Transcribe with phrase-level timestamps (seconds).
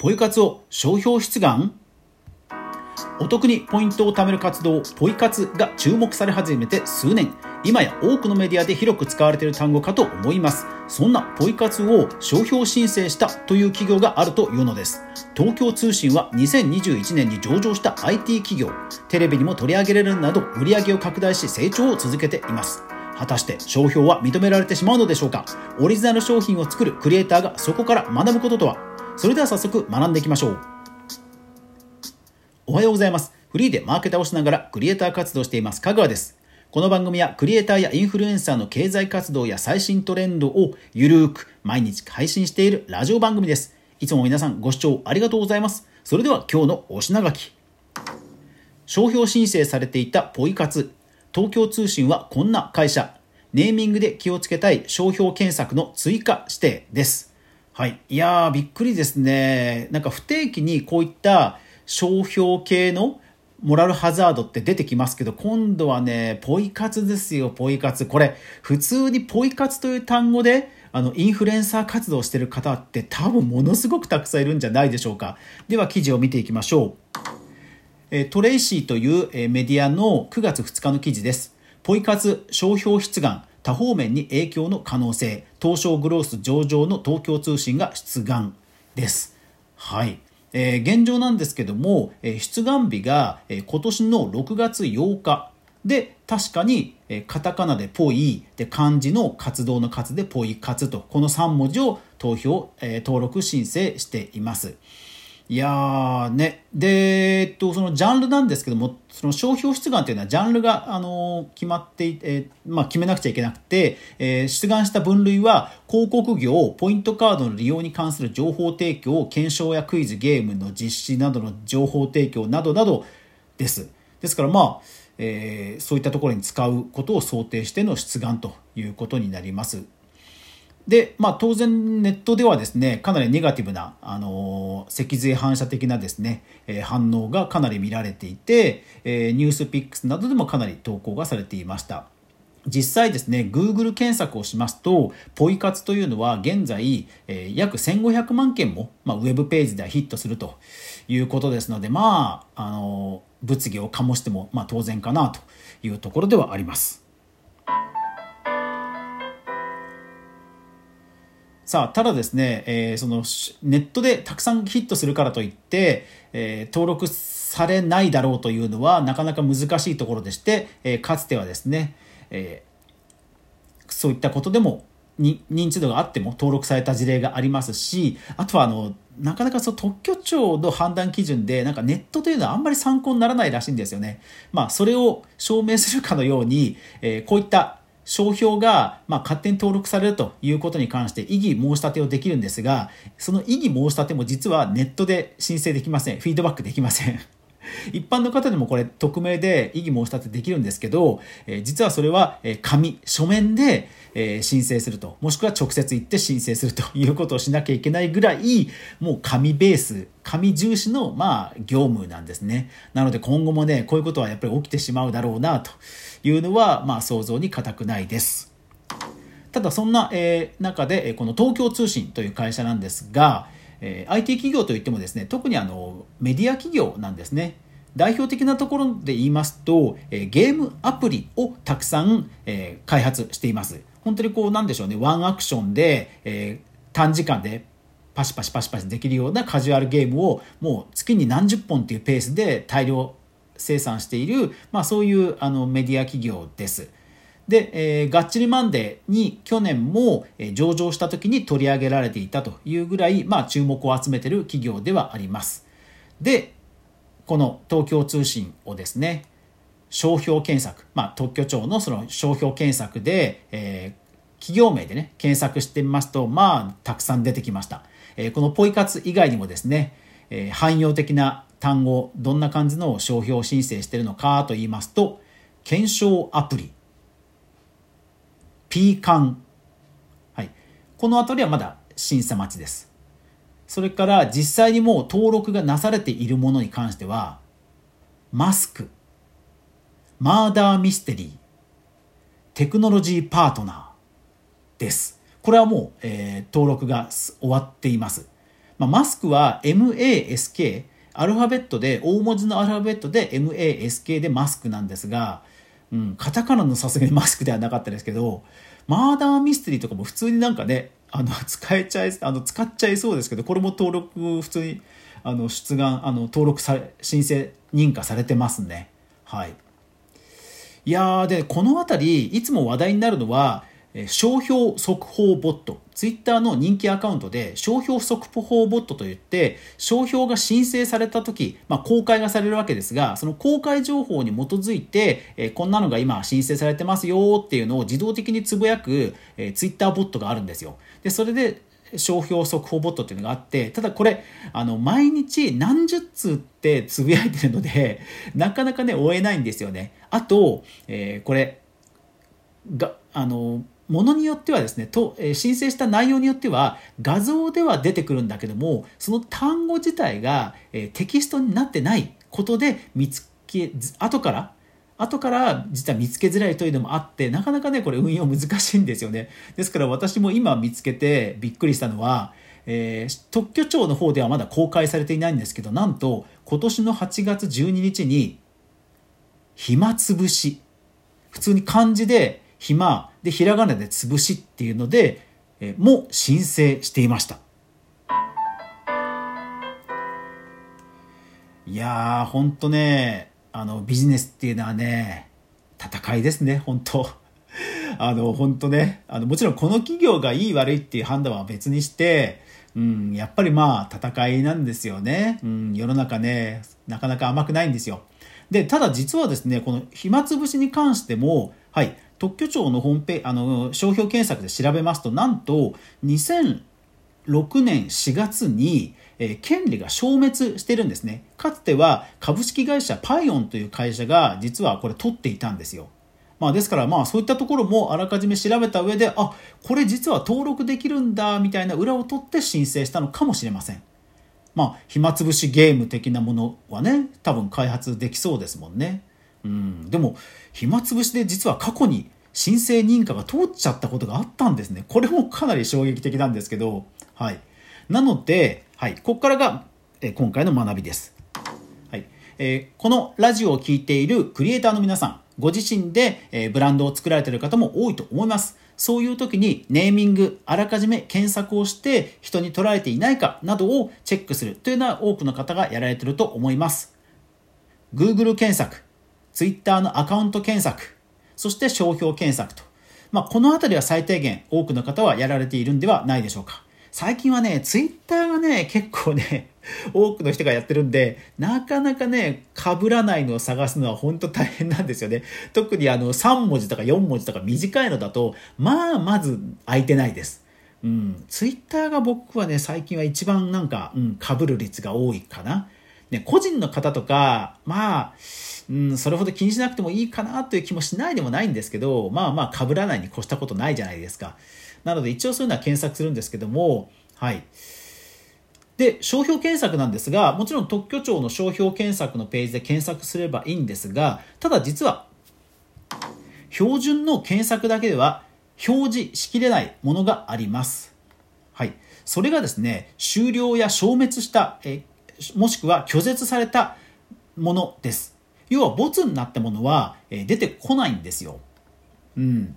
[0.00, 1.74] ポイ活を商標出願？
[3.20, 7.34] お得にポイントを貯める活動ポイ活が注目され始めて数年。
[7.64, 10.64] 今や多くのメディアで広く使われている単語かと思います。
[10.88, 15.02] そんなポイ活を商標申請したという企業があるというのです。
[15.36, 18.70] 東京通信は2021年に上場した IT 企業。
[19.10, 22.82] テレビにも取り上げられるなど売り上げを拡大し成長を続けています。
[23.18, 25.44] 果たして商標は認められてしまうのでしょうか？
[25.78, 28.78] オリジナル商品を作るクリエイターがそこから学ぶこととは？
[29.20, 30.58] それでは早速学んでいきましょう。
[32.66, 33.34] おはようございます。
[33.50, 35.82] フリーでマーケターをしながらクリエイター活動しています。
[35.82, 36.38] 香川です。
[36.70, 43.76] この番組はクリエイターやインフルエンサーの経済活動や最新トレンドをゆるーく毎日配信しているラジオ番組です。
[43.98, 45.86] いつも皆さんご視聴ありがとうございます。
[46.02, 47.52] それでは今日のお品書き。
[48.86, 50.94] 商標申請されていたポイ活。
[51.34, 53.14] 東京通信はこんな会社、
[53.52, 57.29] ネーミングで気をつけたい商標検索の追加指定です。
[57.80, 57.98] はい。
[58.10, 59.88] いやー、びっくりですね。
[59.90, 63.22] なんか不定期にこういった商標系の
[63.62, 68.04] モラルハザードって出てきますけど、今度はね、ポイ活ですよ、ポイ活。
[68.04, 75.38] これ、普通にポイ活という単語で、あの、インフルエンサー活動してる方って多分ものすごくたくさんいるんじゃないでしょうか。
[75.68, 76.96] では、記事を見ていきましょ
[78.10, 78.24] う。
[78.26, 81.56] トレイシーというメディアの9月2日の記事です。
[81.82, 88.54] ポイ活商標出願多方面に影響の可能性東証グロース上場の東京通信が出願
[88.94, 89.36] です。
[89.76, 90.20] はい。
[90.52, 95.52] えー、現状なんですけども、えー、出願日が、えー、今年の6月8日
[95.84, 104.74] で確かに、えー、カタカナでポイで漢字の活動の活でポイ活とこの3文字を投票、えー、登録申請しています。
[105.50, 106.64] いやーね。
[106.72, 123.04] で、えっと、そのジャンルなんですけども、その商標出願っていうのはジャンルが、あの決まっていて、まあ、決めなくちゃいけなくて、えー、出願した分類は、広告業、ポイントカードの利用に関する情報提供、検証やクイズ、ゲームの実施などの情報提供などなど
[123.58, 123.90] です。
[124.20, 124.80] ですから、まあ、
[125.18, 129.82] えー、そういったところに使うことを想定しての出願ということになります。
[130.88, 142.06] で、まあ、当然ネットではですね、かなりネガティブな、あの、脊髄反射的なですね、えー、反応がかなり見られていて、えー、ニュースピックスなどでもかなり投稿がされていました。
[142.66, 150.58] 実際ですね、Google 検索をしますと、ポイ活というのは現在、えー、約1500万件も、まあ、ウェブページではヒットすると
[151.08, 155.40] いうことですので、まあ、あの、物議を醸しても、まあ、当然かなと
[155.82, 156.99] いうところではあります。
[161.70, 163.22] さあ、ただですね、えー、その
[163.62, 171.94] ネットでたくさんヒットするからといって、えー、登録されないだろうというのはなかなか難しいところでして、えー、かつてはですね、
[172.32, 172.64] え
[173.86, 174.84] そういったことでも
[175.20, 184.20] 認知度があっても登録された事例がありますし、あとはあの、なかなかその特許庁の判断基準で、なんかネットというのはあんまり参考にならないらしいんですよね。
[184.50, 187.79] まあ、それを証明するかのように、え、こういった
[188.10, 196.18] 商標が、ま、勝手に登録されるということに関して異議申し立てをできるんですが、その異議申し立ても実はネットで申請できません。
[196.18, 197.20] フィードバックできません。
[197.92, 212.70] 一般の方でもこれ匿名で異議申し立てできるんですけど、え、実はそれは、え、紙、書面で、え、申請すると、もしくは直接行って申請するということをしなきゃいけないぐらい、もう紙ベース、紙重視の、まあ、業務なんですね。
[212.94, 215.70] なので今後もね、こういうことはやっぱり起きてしまうだろうな、と
[216.24, 218.52] いうのは、まあ、想像に難くないです。
[219.52, 223.48] ただそんな、え、中で、この東京通信という会社なんですが、
[223.80, 227.56] え、IT 企業といってもですね、特にあのメディア企業なんですね。
[227.96, 233.80] 代表的なところで言いますと、え、ゲームアプリをたくさん、え、開発しています。
[234.02, 236.60] 本当にこうなんでしょうね、ワンアクションで、え、
[236.92, 237.64] 短時間で
[238.14, 243.14] パシパシパシパシできるようなカジュアルゲームをもう月に何十本っていうペースで大量
[243.56, 246.90] 生産している、まあ、そういうあのメディア企業です。
[247.46, 247.70] で、
[248.02, 255.66] えー、がっちりマンデーに去年も、え上場した時に取り上げられていたというぐらい、まあ、注目を集めてる企業ではあります。
[256.20, 256.54] で、
[257.26, 259.24] この東京通信をですね、
[259.88, 267.84] 商標検索、まあ、特許庁のその商標検索で、えー、企業名でね、検索してみますと、まあ、たくさん出てきました。
[268.16, 269.94] えー、このポイ活以外にもですね、
[270.30, 275.20] えー、汎用的な単語、どんな感じの商標申請してるのかと言いますと、
[275.64, 276.72] 検証アプリ、
[278.68, 279.42] P 缶。
[280.34, 280.50] はい。
[280.96, 282.89] このあたりはまだ審査待ちです。
[283.70, 287.38] それから実際にもう登録がなされているものに関しては、
[288.32, 288.88] マスク、
[290.18, 291.30] マーダーミステリー、
[292.52, 295.20] テクノロジーパートナーです。
[295.40, 298.28] これはもう、えー、登録が終わっています。
[298.76, 305.44] まあ、マスクは MASK、アルファベットで、大文字のアルファベットで MASK でマスクなんですが、
[305.92, 308.42] うん、カタカナのさすがにマスクではなかったですけど、
[308.88, 314.80] マーダーミステリーとかも普通になんかね、あの、 使えちゃい、あの、使っちゃいそうですけど、これも登録、普通に、
[315.22, 318.90] あの、出願、あの、登録され、申請、認可されてますね。
[319.24, 319.54] はい。
[320.86, 323.64] いやー、で、この辺り、いつも話題になるのは、
[324.06, 325.80] 商標速報ボット。
[325.94, 339.14] ツイッターの人気アカウントで商標速報ボットといって、商標が申請された時、まあ、公開がされるわけですが、その公開情報に基づいて、こんなのが今申請されてますよっていうのを自動的につぶやく、
[339.54, 340.78] ツイッターボットがあるんですよ。
[341.02, 341.62] で、それで
[341.96, 344.22] 商標速報ボットっていうのがあって、ただこれ、
[344.52, 348.00] あの、毎日何十通ってつぶやいてるので、
[348.36, 349.92] なかなかね、追えないんですよね。
[350.10, 351.60] あと、えー、これ、
[352.76, 364.52] が、あの、ものによってはですねと、え申請した内容によっては画像では出てくるんだけどもその単語自体が、えテキストになってないことで見つけ後から
[364.96, 369.28] 後から実は見つけづらいというのもあってなかなかねこれ運用難しいんですよね。
[369.56, 372.32] ですから私も今見つけてびっくりしたのは、
[372.66, 378.38] えー、特許庁の方ではまだ公開されていないんですけどなんと今年の8月12日に
[379.56, 380.60] 暇つぶし。
[381.30, 385.26] 普通に漢字で暇でひらがなで潰しっていうので、
[385.60, 387.38] えも申請していました。
[391.66, 395.30] いやーほんとねあのビジネスっていうのはね
[395.78, 397.08] 戦いですね本当
[397.98, 402.40] あの本当ねあのもちろんこの企業がいい悪いっていう判断は別にして
[402.76, 408.02] うん、やっぱりまあ戦いなんですよね、うん、世の中ねなかなか甘くないんですよ。
[408.50, 415.74] でただ実はですねこの暇つぶしに関してもはい特許庁のホームページあの商標検索で調べますとなんと
[416.04, 416.60] 2006
[417.62, 421.24] 年4月に、え、権利が消滅してるんですね。
[421.38, 425.88] かつては株式会社パイオンという会社が実はこれ取っていたんですよ。
[426.38, 429.32] まあ、ですからまあそういったところもあらかじめ調べた上であ
[429.62, 433.82] これ実は登録できるんだみたいな裏を取って申請したのかもしれません。
[434.54, 439.04] まあ暇つぶしゲーム的なものはね多分開発できそうですもんね。
[439.42, 440.16] うん、でも
[440.52, 444.84] 暇つぶしで実は過去に申請認可が通っちゃったことがあったんですね。
[444.88, 447.40] これもかなり衝撃的なんですけど、はい。
[447.88, 449.64] なので、はい、ここからが、
[450.00, 451.14] え今回の学びです。
[451.90, 452.06] はい。
[452.38, 458.56] えー、このラジオを聴いているクリエイターの皆さん、ご自身で、え、ブランドを作られている方も多いと思います。
[458.76, 466.96] そういう時にネーミング、あらかじめ検索をして人に捉えていないかなどをチェックするというのは多くの方がやられていると思います。
[467.94, 468.82] Google 検索、
[469.32, 470.96] Twitter のアカウント検索、
[471.36, 472.62] そして商標検索と。
[473.12, 476.62] まあ、このあたりは最低限多くの方はやられているんではないでしょうか。
[476.92, 479.50] 最近はね、Twitter がね、結構ね、
[479.94, 485.22] 多くの人がやってるんで、なかなかね、被らないのを探すのは本当大変なんですよね。
[485.52, 490.44] 特にあの、3文字とか4文字とか短いのだと、まあ、まず空いてないです。
[490.82, 491.24] うん。
[491.28, 495.68] Twitter が僕はね、最近は一番なんか、うん、被る率が多いかな。
[496.10, 498.14] ね、個人の方とか、まあ、
[498.70, 504.36] うん、それほど気にしなくてもいいかなという気もしないでもないんですけど、まあまあ被らないに越したことないじゃないですか。
[504.84, 507.42] なので一応そういうのは検索するんですけども、はい。
[508.76, 515.06] で、商標検索なんですが、もちろん特許庁の商標検索のページで検索すればいいんですが、ただ実は、
[516.48, 518.22] 標準の検索だけでは
[518.66, 520.94] 表示しきれないものがあります。
[521.52, 521.74] はい。
[522.04, 524.82] それがですね、終了や消滅した、え
[525.34, 526.76] もしくは拒絶された
[527.36, 528.19] ものです。
[528.50, 531.40] 要は、ボツになったものは、出てこないんですよ。
[532.16, 532.56] うん。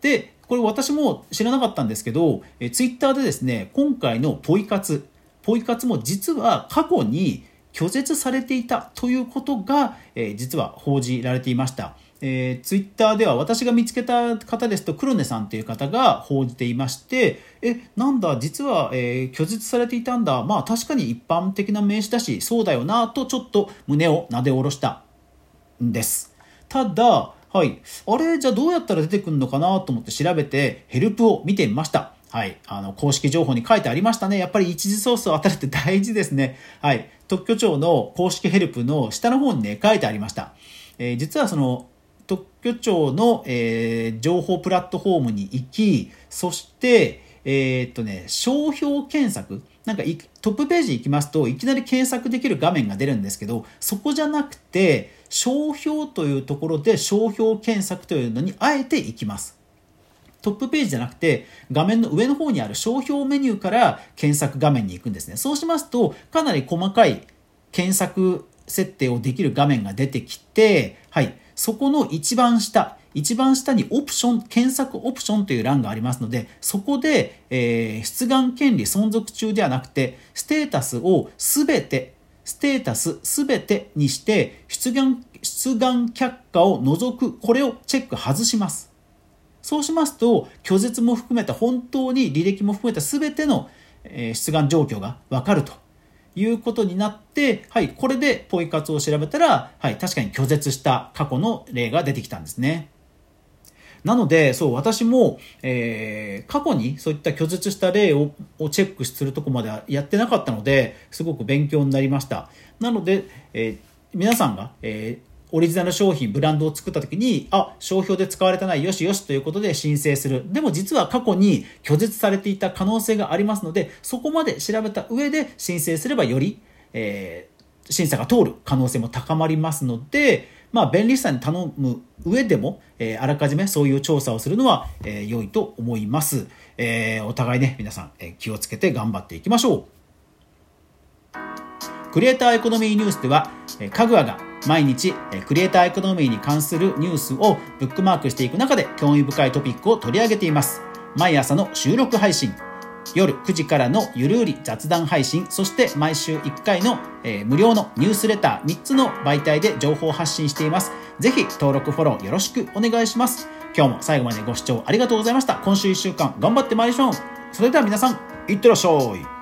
[0.00, 5.06] で、これ私も知らなかったんですけど、えツイッターでですね、今回のポイ活、
[5.42, 11.96] ポイ活も実は過去に拒絶されていたということが、え実は報じられていました。
[12.22, 25.02] えー、ツイッターでは私が見つけた方ですと黒根さんという方が報じていましてえなんだ実は、えー、拒絶されていたんだまあ確かに一般的な名詞だしそうだよなとちょっと胸をなで下ろした
[25.80, 26.34] です
[26.68, 32.58] ただはいあれじゃあどうやったら出てくるのかなと思って調べてヘルプを見てみましたはい。
[32.68, 34.38] あの、公式情報に書いてありましたね。
[34.38, 36.58] やっぱり一時ソースを当たるって大事ですね。
[36.80, 37.10] はい。
[37.26, 40.52] 特許庁の公式ヘルプの下の方にね、書いてありました。
[40.98, 41.88] えー、実はその、
[42.28, 50.02] 特許庁の、えー、情報プラットフォームに行き、そして、えー、っとね、商標検索なんか
[50.42, 59.58] トップページ行きますといきなり検索できる画面が出るんですけどそこじゃなくて商標というところで商標検索というのにあえて行きます。
[60.42, 65.36] トップページじゃなくて画面の上の方にある商標メニューから検索画面に行くんですね。
[65.36, 67.26] そうしますとかなり細かい
[67.72, 71.38] 検索設定をできる画面が出てきてはい。
[71.54, 72.96] そこの一番下。
[73.14, 82.14] 一番下にオプション、検索オプションという欄がありますので、そこで、えー、出願権利存続中ではなくて、ステータスをすべて、
[82.44, 88.90] ステータスすべてにして、出願、出願却下を除く、これをチェック外します。
[89.62, 93.68] そうしますと、拒絶も含めた本当に履歴も含めた全ての、
[94.04, 95.72] えー、出願状況がわかると
[96.34, 102.88] いうことになって、はい、これでポイ活を調べたら、はい、確かに拒絶した過去の例が出てきたんですね。
[104.04, 108.32] なので、そう、私も、えー、過去にそういった拒絶した例を
[108.70, 112.48] チェックするとこまではやってなかったので、すごく勉強になりました。
[112.78, 113.78] なので、えー、
[114.14, 120.44] 皆さんが、えーオリジナル商品、ブランドを作った時に、あ、商標で使われてない、よしよしということで申請する。
[120.52, 126.60] でも実は過去に拒絶されていた可能性がありますので、そこまで調べた上で申請すればより、
[126.92, 136.46] えー、審査が通る可能性も高まりますので、まあ、便利さに頼む上でも、えー、あらかじめそういう調査をするのは、えー、良いと思います。
[136.76, 139.84] えー、お互いね、皆さん、え、気をつけて頑張っていきましょう。
[142.12, 150.82] クリエイターエコノミーニュースでは、えー、かぐわが毎日、え、クリエイターエコノミーに関するニュースをブックマークしていく中で興味深いトピックを取り上げています。
[151.16, 152.54] 毎朝の収録配信、
[153.14, 160.92] 夜9時からのゆるうり雑談配信、そして毎週1回の、えー、無料のニュースレター3つの媒体で情報発信しています。
[161.18, 163.48] ぜひ登録フォローよろしくお願いします。
[163.76, 165.56] 今日も最後までご視聴ありがとうございました。
[165.56, 167.54] 今週1週間頑張ってまいりましょう。
[167.54, 169.39] それでは皆さん、いってらっしゃい。